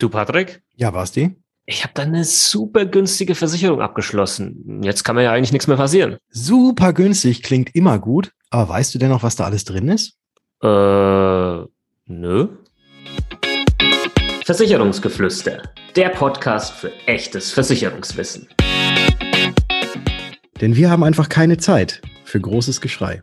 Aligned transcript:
Du, 0.00 0.08
Patrick? 0.08 0.62
Ja, 0.76 0.94
die? 1.12 1.36
Ich 1.66 1.82
habe 1.82 1.92
da 1.92 2.02
eine 2.02 2.24
super 2.24 2.86
günstige 2.86 3.34
Versicherung 3.34 3.82
abgeschlossen. 3.82 4.80
Jetzt 4.82 5.04
kann 5.04 5.14
mir 5.14 5.24
ja 5.24 5.32
eigentlich 5.32 5.52
nichts 5.52 5.66
mehr 5.66 5.76
passieren. 5.76 6.16
Super 6.30 6.94
günstig 6.94 7.42
klingt 7.42 7.74
immer 7.74 7.98
gut, 7.98 8.32
aber 8.48 8.70
weißt 8.70 8.94
du 8.94 8.98
denn 8.98 9.10
noch, 9.10 9.22
was 9.22 9.36
da 9.36 9.44
alles 9.44 9.64
drin 9.66 9.88
ist? 9.88 10.14
Äh, 10.62 11.64
nö. 12.06 12.48
Versicherungsgeflüster, 14.46 15.64
der 15.94 16.08
Podcast 16.08 16.72
für 16.72 16.92
echtes 17.06 17.52
Versicherungswissen. 17.52 18.48
Denn 20.62 20.76
wir 20.76 20.90
haben 20.90 21.04
einfach 21.04 21.28
keine 21.28 21.58
Zeit 21.58 22.00
für 22.24 22.40
großes 22.40 22.80
Geschrei. 22.80 23.22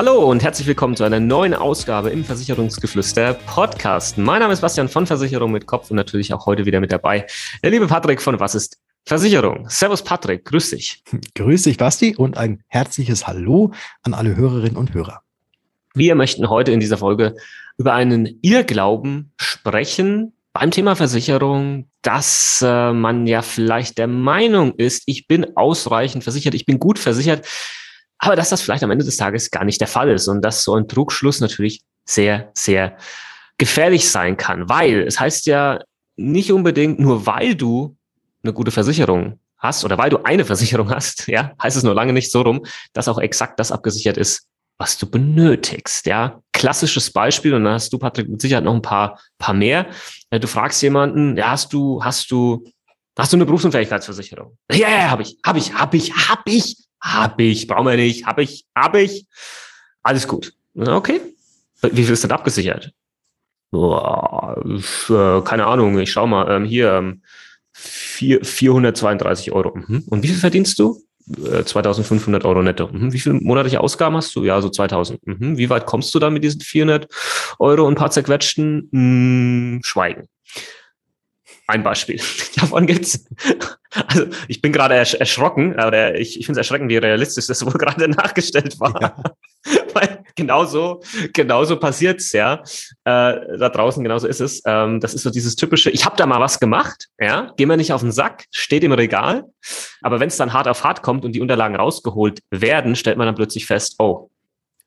Hallo 0.00 0.30
und 0.30 0.42
herzlich 0.42 0.66
willkommen 0.66 0.96
zu 0.96 1.04
einer 1.04 1.20
neuen 1.20 1.52
Ausgabe 1.52 2.08
im 2.08 2.24
Versicherungsgeflüster 2.24 3.34
Podcast. 3.34 4.16
Mein 4.16 4.40
Name 4.40 4.54
ist 4.54 4.62
Bastian 4.62 4.88
von 4.88 5.06
Versicherung 5.06 5.52
mit 5.52 5.66
Kopf 5.66 5.90
und 5.90 5.96
natürlich 5.96 6.32
auch 6.32 6.46
heute 6.46 6.64
wieder 6.64 6.80
mit 6.80 6.90
dabei 6.90 7.26
der 7.62 7.70
liebe 7.70 7.86
Patrick 7.86 8.22
von 8.22 8.40
Was 8.40 8.54
ist 8.54 8.78
Versicherung? 9.04 9.68
Servus 9.68 10.02
Patrick, 10.02 10.46
grüß 10.46 10.70
dich. 10.70 11.04
Grüß 11.34 11.64
dich 11.64 11.76
Basti 11.76 12.16
und 12.16 12.38
ein 12.38 12.62
herzliches 12.68 13.26
Hallo 13.26 13.72
an 14.00 14.14
alle 14.14 14.36
Hörerinnen 14.36 14.78
und 14.78 14.94
Hörer. 14.94 15.20
Wir 15.92 16.14
möchten 16.14 16.48
heute 16.48 16.72
in 16.72 16.80
dieser 16.80 16.96
Folge 16.96 17.36
über 17.76 17.92
einen 17.92 18.38
Irrglauben 18.40 19.34
sprechen 19.36 20.32
beim 20.54 20.70
Thema 20.70 20.96
Versicherung, 20.96 21.90
dass 22.00 22.64
äh, 22.66 22.94
man 22.94 23.26
ja 23.26 23.42
vielleicht 23.42 23.98
der 23.98 24.06
Meinung 24.06 24.72
ist, 24.76 25.02
ich 25.04 25.28
bin 25.28 25.58
ausreichend 25.58 26.24
versichert, 26.24 26.54
ich 26.54 26.64
bin 26.64 26.78
gut 26.78 26.98
versichert, 26.98 27.46
aber 28.20 28.36
dass 28.36 28.50
das 28.50 28.60
vielleicht 28.60 28.84
am 28.84 28.90
Ende 28.90 29.04
des 29.04 29.16
Tages 29.16 29.50
gar 29.50 29.64
nicht 29.64 29.80
der 29.80 29.88
Fall 29.88 30.10
ist 30.10 30.28
und 30.28 30.42
dass 30.42 30.62
so 30.62 30.74
ein 30.74 30.86
Druckschluss 30.86 31.40
natürlich 31.40 31.80
sehr, 32.04 32.50
sehr 32.54 32.96
gefährlich 33.58 34.10
sein 34.10 34.36
kann, 34.36 34.68
weil 34.68 35.00
es 35.00 35.18
heißt 35.18 35.46
ja 35.46 35.80
nicht 36.16 36.52
unbedingt 36.52 37.00
nur, 37.00 37.26
weil 37.26 37.54
du 37.54 37.96
eine 38.42 38.52
gute 38.52 38.70
Versicherung 38.70 39.38
hast 39.58 39.84
oder 39.84 39.98
weil 39.98 40.10
du 40.10 40.22
eine 40.22 40.44
Versicherung 40.44 40.90
hast, 40.90 41.26
ja, 41.28 41.52
heißt 41.62 41.76
es 41.78 41.82
nur 41.82 41.94
lange 41.94 42.12
nicht 42.12 42.30
so 42.30 42.42
rum, 42.42 42.64
dass 42.92 43.08
auch 43.08 43.18
exakt 43.18 43.58
das 43.58 43.72
abgesichert 43.72 44.18
ist, 44.18 44.46
was 44.78 44.96
du 44.96 45.10
benötigst, 45.10 46.06
ja. 46.06 46.40
Klassisches 46.52 47.10
Beispiel, 47.12 47.54
und 47.54 47.64
dann 47.64 47.74
hast 47.74 47.92
du, 47.92 47.98
Patrick, 47.98 48.28
mit 48.28 48.40
Sicherheit 48.40 48.64
noch 48.64 48.74
ein 48.74 48.82
paar, 48.82 49.18
paar 49.38 49.54
mehr. 49.54 49.86
Äh, 50.30 50.40
du 50.40 50.46
fragst 50.46 50.82
jemanden, 50.82 51.36
ja, 51.36 51.50
hast 51.50 51.72
du, 51.72 52.02
hast 52.02 52.30
du, 52.30 52.64
hast 53.18 53.32
du 53.32 53.36
eine 53.36 53.46
Berufsunfähigkeitsversicherung? 53.46 54.56
Ja, 54.72 54.88
ja, 54.88 55.10
habe 55.10 55.22
ich, 55.22 55.38
habe 55.44 55.58
ich, 55.58 55.74
habe 55.74 55.96
ich, 55.96 56.12
habe 56.12 56.50
ich. 56.50 56.76
Hab 57.00 57.40
ich, 57.40 57.66
brauchen 57.66 57.86
wir 57.86 57.96
nicht, 57.96 58.26
hab 58.26 58.38
ich, 58.38 58.66
hab 58.76 58.94
ich. 58.94 59.26
Alles 60.02 60.28
gut. 60.28 60.52
Okay. 60.74 61.20
Wie 61.82 62.04
viel 62.04 62.12
ist 62.12 62.24
denn 62.24 62.32
abgesichert? 62.32 62.92
Boah, 63.70 64.60
äh, 64.64 65.40
keine 65.42 65.66
Ahnung, 65.66 65.98
ich 65.98 66.12
schau 66.12 66.26
mal. 66.26 66.50
Ähm, 66.50 66.64
hier, 66.64 66.92
ähm, 66.92 67.22
vier, 67.72 68.44
432 68.44 69.52
Euro. 69.52 69.76
Mhm. 69.76 70.04
Und 70.08 70.22
wie 70.22 70.28
viel 70.28 70.36
verdienst 70.36 70.78
du? 70.78 71.00
Äh, 71.44 71.64
2500 71.64 72.44
Euro 72.44 72.62
netto. 72.62 72.88
Mhm. 72.88 73.12
Wie 73.12 73.20
viele 73.20 73.36
monatliche 73.36 73.80
Ausgaben 73.80 74.16
hast 74.16 74.34
du? 74.34 74.44
Ja, 74.44 74.60
so 74.60 74.68
2000. 74.68 75.24
Mhm. 75.26 75.56
Wie 75.56 75.70
weit 75.70 75.86
kommst 75.86 76.14
du 76.14 76.18
dann 76.18 76.32
mit 76.32 76.42
diesen 76.42 76.60
400 76.60 77.06
Euro 77.58 77.86
und 77.86 77.94
ein 77.94 77.96
paar 77.96 78.10
zerquetschten? 78.10 78.88
Hm, 78.92 79.80
schweigen. 79.84 80.26
Ein 81.70 81.84
Beispiel. 81.84 82.20
Davon 82.56 82.84
gibt's. 82.84 83.24
Also 84.08 84.26
ich 84.48 84.60
bin 84.60 84.72
gerade 84.72 84.96
ersch 84.96 85.14
erschrocken, 85.14 85.74
oder 85.74 86.16
ich, 86.16 86.36
ich 86.36 86.46
finde 86.46 86.60
es 86.60 86.66
erschreckend, 86.66 86.90
wie 86.90 86.96
realistisch 86.96 87.46
das 87.46 87.64
wohl 87.66 87.74
gerade 87.74 88.08
nachgestellt 88.08 88.80
war. 88.80 89.00
Ja. 89.00 89.14
Weil 89.94 90.24
genauso, 90.34 91.00
genauso 91.32 91.78
passiert's 91.78 92.32
ja. 92.32 92.54
Äh, 93.04 93.56
da 93.58 93.68
draußen 93.68 94.02
genauso 94.02 94.26
ist 94.26 94.40
es. 94.40 94.62
Ähm, 94.66 94.98
das 94.98 95.14
ist 95.14 95.22
so 95.22 95.30
dieses 95.30 95.54
typische, 95.54 95.90
ich 95.90 96.04
habe 96.04 96.16
da 96.16 96.26
mal 96.26 96.40
was 96.40 96.58
gemacht, 96.58 97.06
ja, 97.20 97.52
geh 97.56 97.66
mir 97.66 97.76
nicht 97.76 97.92
auf 97.92 98.00
den 98.00 98.10
Sack, 98.10 98.46
steht 98.50 98.82
im 98.82 98.90
Regal. 98.90 99.44
Aber 100.02 100.18
wenn 100.18 100.28
es 100.28 100.36
dann 100.36 100.52
hart 100.52 100.66
auf 100.66 100.82
hart 100.82 101.02
kommt 101.02 101.24
und 101.24 101.32
die 101.32 101.40
Unterlagen 101.40 101.76
rausgeholt 101.76 102.40
werden, 102.50 102.96
stellt 102.96 103.16
man 103.16 103.26
dann 103.26 103.36
plötzlich 103.36 103.66
fest, 103.66 103.94
oh, 104.00 104.28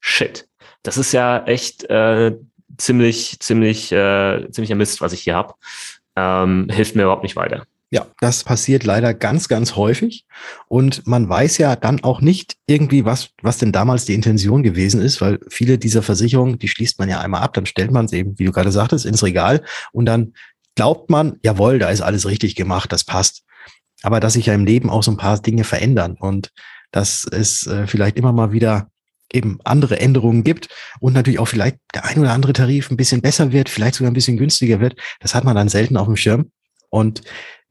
shit. 0.02 0.50
Das 0.82 0.98
ist 0.98 1.14
ja 1.14 1.46
echt 1.46 1.86
äh, 1.90 2.36
ziemlich, 2.78 3.40
ziemlich, 3.40 3.90
äh, 3.94 4.50
ziemlicher 4.52 4.76
Mist, 4.76 5.00
was 5.00 5.14
ich 5.14 5.22
hier 5.22 5.36
habe 5.36 5.54
ähm, 6.16 6.68
hilft 6.70 6.96
mir 6.96 7.04
überhaupt 7.04 7.24
nicht 7.24 7.36
weiter. 7.36 7.66
Ja, 7.94 8.08
das 8.22 8.44
passiert 8.44 8.86
leider 8.86 9.14
ganz, 9.14 9.48
ganz 9.48 9.76
häufig. 9.76 10.26
Und 10.68 11.06
man 11.06 11.30
weiß 11.30 11.60
ja 11.60 11.76
dann 11.76 12.04
auch 12.04 12.22
nicht 12.22 12.56
irgendwie, 12.66 13.06
was, 13.06 13.30
was 13.44 13.60
denn 13.60 13.72
damals 13.72 14.06
die 14.06 14.16
Intention 14.16 14.64
gewesen 14.64 15.00
ist, 15.00 15.22
weil 15.22 15.40
viele 15.48 15.78
dieser 15.78 16.02
Versicherungen, 16.02 16.58
die 16.58 16.68
schließt 16.68 16.98
man 16.98 17.08
ja 17.08 17.22
einmal 17.22 17.44
ab, 17.44 17.54
dann 17.54 17.68
stellt 17.68 17.92
man 17.92 18.06
es 18.06 18.14
eben, 18.14 18.40
wie 18.40 18.46
du 18.46 18.52
gerade 18.52 18.72
sagtest, 18.72 19.06
ins 19.06 19.22
Regal 19.24 19.64
und 19.92 20.06
dann 20.06 20.34
glaubt 20.76 21.12
man, 21.12 21.38
jawohl, 21.44 21.78
da 21.78 21.90
ist 21.90 22.02
alles 22.02 22.26
richtig 22.26 22.56
gemacht, 22.56 22.92
das 22.92 23.04
passt. 23.04 23.44
Aber 24.02 24.20
dass 24.20 24.34
sich 24.34 24.48
ja 24.48 24.56
im 24.56 24.66
Leben 24.66 24.90
auch 24.90 25.04
so 25.04 25.12
ein 25.12 25.18
paar 25.18 25.40
Dinge 25.40 25.64
verändern 25.64 26.18
und 26.20 26.50
dass 26.92 27.26
es 27.32 27.68
äh, 27.68 27.86
vielleicht 27.86 28.18
immer 28.18 28.34
mal 28.34 28.52
wieder 28.52 28.88
eben 29.34 29.60
andere 29.64 30.00
Änderungen 30.00 30.44
gibt 30.44 30.70
und 31.00 31.14
natürlich 31.14 31.40
auch 31.40 31.48
vielleicht 31.48 31.78
der 31.94 32.06
ein 32.06 32.20
oder 32.20 32.32
andere 32.32 32.54
Tarif 32.54 32.92
ein 32.92 32.98
bisschen 32.98 33.22
besser 33.22 33.52
wird, 33.52 33.70
vielleicht 33.70 33.96
sogar 33.96 34.12
ein 34.12 34.16
bisschen 34.16 34.38
günstiger 34.38 34.80
wird. 34.80 34.96
Das 35.20 35.36
hat 35.36 35.44
man 35.44 35.56
dann 35.56 35.70
selten 35.70 35.98
auf 35.98 36.08
dem 36.08 36.16
Schirm. 36.16 36.52
Und 36.90 37.22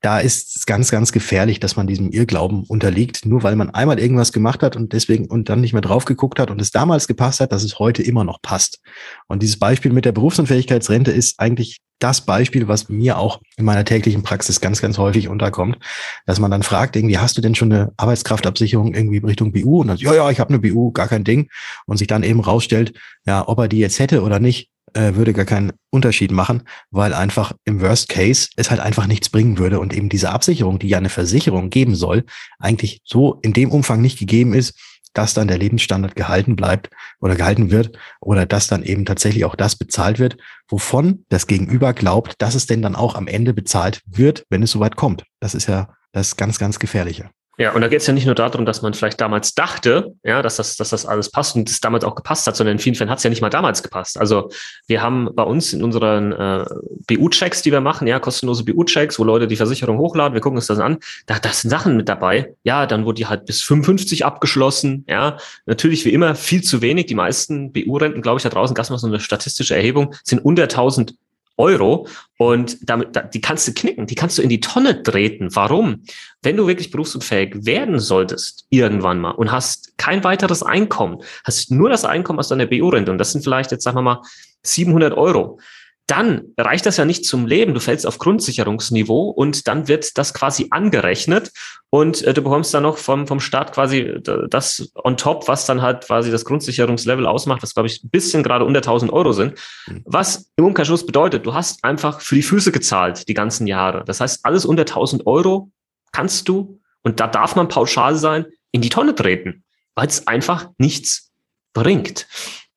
da 0.02 0.18
ist 0.18 0.56
es 0.56 0.66
ganz, 0.66 0.90
ganz 0.90 1.12
gefährlich, 1.12 1.60
dass 1.60 1.76
man 1.76 1.86
diesem 1.86 2.10
Irrglauben 2.10 2.64
unterliegt, 2.64 3.24
nur 3.24 3.44
weil 3.44 3.54
man 3.54 3.70
einmal 3.70 4.00
irgendwas 4.00 4.32
gemacht 4.32 4.62
hat 4.62 4.74
und 4.74 4.92
deswegen 4.92 5.26
und 5.26 5.48
dann 5.48 5.60
nicht 5.60 5.72
mehr 5.72 5.80
drauf 5.80 6.04
geguckt 6.04 6.40
hat 6.40 6.50
und 6.50 6.60
es 6.60 6.72
damals 6.72 7.06
gepasst 7.06 7.40
hat, 7.40 7.52
dass 7.52 7.62
es 7.62 7.78
heute 7.78 8.02
immer 8.02 8.24
noch 8.24 8.42
passt. 8.42 8.80
Und 9.28 9.42
dieses 9.42 9.58
Beispiel 9.58 9.92
mit 9.92 10.04
der 10.04 10.12
Berufsunfähigkeitsrente 10.12 11.12
ist 11.12 11.38
eigentlich 11.38 11.78
das 12.00 12.22
Beispiel, 12.22 12.66
was 12.66 12.88
mir 12.88 13.16
auch 13.16 13.40
in 13.56 13.64
meiner 13.64 13.84
täglichen 13.84 14.24
Praxis 14.24 14.60
ganz, 14.60 14.82
ganz 14.82 14.98
häufig 14.98 15.28
unterkommt, 15.28 15.78
dass 16.26 16.40
man 16.40 16.50
dann 16.50 16.64
fragt, 16.64 16.96
irgendwie, 16.96 17.18
hast 17.18 17.38
du 17.38 17.40
denn 17.40 17.54
schon 17.54 17.72
eine 17.72 17.92
Arbeitskraftabsicherung 17.96 18.92
irgendwie 18.94 19.18
Richtung 19.18 19.52
BU? 19.52 19.82
Und 19.82 19.86
dann, 19.86 19.98
ja, 19.98 20.12
ja, 20.12 20.28
ich 20.30 20.40
habe 20.40 20.50
eine 20.50 20.58
BU, 20.58 20.90
gar 20.90 21.06
kein 21.06 21.22
Ding. 21.22 21.48
Und 21.86 21.98
sich 21.98 22.08
dann 22.08 22.24
eben 22.24 22.40
rausstellt, 22.40 22.92
ja, 23.24 23.46
ob 23.46 23.60
er 23.60 23.68
die 23.68 23.78
jetzt 23.78 24.00
hätte 24.00 24.22
oder 24.22 24.40
nicht, 24.40 24.68
äh, 24.94 25.14
würde 25.14 25.32
gar 25.32 25.44
keinen 25.44 25.72
Unterschied 25.90 26.30
machen, 26.30 26.62
weil 26.90 27.14
einfach 27.14 27.52
im 27.64 27.80
Worst 27.80 28.08
Case 28.08 28.48
es 28.56 28.70
halt 28.70 28.80
einfach 28.80 29.06
nichts 29.06 29.28
bringen 29.30 29.58
würde 29.58 29.80
und 29.80 29.92
eben 29.92 30.08
diese 30.08 30.30
Absicherung, 30.30 30.78
die 30.78 30.88
ja 30.88 30.98
eine 30.98 31.08
Versicherung 31.08 31.70
geben 31.70 31.94
soll, 31.94 32.24
eigentlich 32.58 33.00
so 33.04 33.38
in 33.42 33.52
dem 33.52 33.70
Umfang 33.70 34.00
nicht 34.00 34.18
gegeben 34.18 34.54
ist, 34.54 34.78
dass 35.14 35.34
dann 35.34 35.48
der 35.48 35.58
Lebensstandard 35.58 36.16
gehalten 36.16 36.56
bleibt 36.56 36.90
oder 37.20 37.34
gehalten 37.34 37.70
wird 37.70 37.98
oder 38.20 38.46
dass 38.46 38.66
dann 38.66 38.82
eben 38.82 39.04
tatsächlich 39.04 39.44
auch 39.44 39.56
das 39.56 39.76
bezahlt 39.76 40.18
wird, 40.18 40.36
wovon 40.68 41.24
das 41.28 41.46
Gegenüber 41.46 41.92
glaubt, 41.92 42.34
dass 42.38 42.54
es 42.54 42.66
denn 42.66 42.82
dann 42.82 42.96
auch 42.96 43.14
am 43.14 43.26
Ende 43.26 43.52
bezahlt 43.52 44.00
wird, 44.06 44.44
wenn 44.48 44.62
es 44.62 44.70
soweit 44.70 44.96
kommt. 44.96 45.24
Das 45.40 45.54
ist 45.54 45.68
ja 45.68 45.94
das 46.12 46.36
ganz, 46.36 46.58
ganz 46.58 46.78
Gefährliche. 46.78 47.30
Ja, 47.58 47.72
und 47.72 47.82
da 47.82 47.88
geht 47.88 48.00
es 48.00 48.06
ja 48.06 48.14
nicht 48.14 48.24
nur 48.24 48.34
darum, 48.34 48.64
dass 48.64 48.80
man 48.80 48.94
vielleicht 48.94 49.20
damals 49.20 49.54
dachte, 49.54 50.14
ja, 50.24 50.40
dass 50.40 50.56
das, 50.56 50.76
dass 50.76 50.88
das 50.88 51.04
alles 51.04 51.30
passt 51.30 51.54
und 51.54 51.68
es 51.68 51.80
damals 51.80 52.02
auch 52.02 52.14
gepasst 52.14 52.46
hat, 52.46 52.56
sondern 52.56 52.76
in 52.76 52.78
vielen 52.78 52.94
Fällen 52.94 53.10
hat 53.10 53.18
es 53.18 53.24
ja 53.24 53.30
nicht 53.30 53.42
mal 53.42 53.50
damals 53.50 53.82
gepasst. 53.82 54.18
Also 54.18 54.50
wir 54.86 55.02
haben 55.02 55.28
bei 55.34 55.42
uns 55.42 55.74
in 55.74 55.84
unseren 55.84 56.32
äh, 56.32 56.64
BU-Checks, 57.06 57.60
die 57.60 57.70
wir 57.70 57.82
machen, 57.82 58.06
ja, 58.08 58.20
kostenlose 58.20 58.64
BU-Checks, 58.64 59.18
wo 59.18 59.24
Leute 59.24 59.46
die 59.46 59.56
Versicherung 59.56 59.98
hochladen, 59.98 60.32
wir 60.32 60.40
gucken 60.40 60.56
uns 60.56 60.66
das 60.66 60.78
an, 60.78 60.96
da, 61.26 61.38
da 61.38 61.50
sind 61.50 61.68
Sachen 61.68 61.96
mit 61.96 62.08
dabei. 62.08 62.54
Ja, 62.64 62.86
dann 62.86 63.04
wurde 63.04 63.16
die 63.16 63.26
halt 63.26 63.44
bis 63.44 63.60
55 63.60 64.24
abgeschlossen, 64.24 65.04
ja. 65.06 65.36
Natürlich 65.66 66.06
wie 66.06 66.12
immer 66.12 66.34
viel 66.34 66.62
zu 66.62 66.80
wenig. 66.80 67.06
Die 67.06 67.14
meisten 67.14 67.70
BU-Renten, 67.72 68.22
glaube 68.22 68.38
ich, 68.38 68.44
da 68.44 68.48
draußen 68.48 68.74
gab 68.74 68.84
es 68.84 68.90
mal 68.90 68.98
so 68.98 69.06
eine 69.06 69.20
statistische 69.20 69.76
Erhebung, 69.76 70.14
sind 70.24 70.42
unter 70.42 70.62
1000 70.62 71.14
Euro 71.56 72.08
und 72.38 72.78
damit, 72.88 73.08
die 73.34 73.40
kannst 73.40 73.68
du 73.68 73.72
knicken, 73.72 74.06
die 74.06 74.14
kannst 74.14 74.38
du 74.38 74.42
in 74.42 74.48
die 74.48 74.60
Tonne 74.60 75.02
treten. 75.02 75.54
Warum? 75.54 76.02
Wenn 76.42 76.56
du 76.56 76.66
wirklich 76.66 76.90
berufsunfähig 76.90 77.66
werden 77.66 77.98
solltest, 77.98 78.66
irgendwann 78.70 79.20
mal, 79.20 79.32
und 79.32 79.52
hast 79.52 79.96
kein 79.98 80.24
weiteres 80.24 80.62
Einkommen, 80.62 81.22
hast 81.44 81.70
nur 81.70 81.90
das 81.90 82.04
Einkommen 82.04 82.38
aus 82.38 82.48
deiner 82.48 82.66
BU-Rente, 82.66 83.12
und 83.12 83.18
das 83.18 83.32
sind 83.32 83.42
vielleicht 83.42 83.70
jetzt, 83.70 83.84
sagen 83.84 83.96
wir 83.96 84.02
mal, 84.02 84.22
700 84.62 85.12
Euro, 85.14 85.58
dann 86.06 86.52
reicht 86.58 86.84
das 86.84 86.96
ja 86.96 87.04
nicht 87.04 87.24
zum 87.24 87.46
Leben. 87.46 87.74
Du 87.74 87.80
fällst 87.80 88.06
auf 88.06 88.18
Grundsicherungsniveau 88.18 89.30
und 89.30 89.68
dann 89.68 89.88
wird 89.88 90.18
das 90.18 90.34
quasi 90.34 90.66
angerechnet 90.70 91.52
und 91.90 92.22
äh, 92.22 92.34
du 92.34 92.42
bekommst 92.42 92.74
dann 92.74 92.82
noch 92.82 92.98
vom, 92.98 93.26
vom 93.26 93.38
Staat 93.38 93.72
quasi 93.72 94.14
das 94.22 94.92
on 94.94 95.16
top, 95.16 95.46
was 95.46 95.66
dann 95.66 95.80
halt 95.80 96.06
quasi 96.06 96.30
das 96.30 96.44
Grundsicherungslevel 96.44 97.26
ausmacht, 97.26 97.62
was 97.62 97.74
glaube 97.74 97.86
ich 97.86 98.02
ein 98.02 98.10
bisschen 98.10 98.42
gerade 98.42 98.64
unter 98.64 98.78
1000 98.78 99.12
Euro 99.12 99.32
sind. 99.32 99.58
Mhm. 99.86 100.02
Was 100.04 100.50
im 100.56 100.64
Umkehrschluss 100.64 101.06
bedeutet, 101.06 101.46
du 101.46 101.54
hast 101.54 101.84
einfach 101.84 102.20
für 102.20 102.34
die 102.34 102.42
Füße 102.42 102.72
gezahlt 102.72 103.28
die 103.28 103.34
ganzen 103.34 103.66
Jahre. 103.66 104.04
Das 104.04 104.20
heißt, 104.20 104.44
alles 104.44 104.64
unter 104.64 104.82
1000 104.82 105.26
Euro 105.26 105.70
kannst 106.10 106.48
du, 106.48 106.80
und 107.02 107.20
da 107.20 107.26
darf 107.26 107.56
man 107.56 107.68
pauschal 107.68 108.16
sein, 108.16 108.46
in 108.70 108.80
die 108.80 108.88
Tonne 108.88 109.14
treten, 109.14 109.64
weil 109.94 110.06
es 110.08 110.26
einfach 110.26 110.68
nichts 110.78 111.30
bringt 111.74 112.26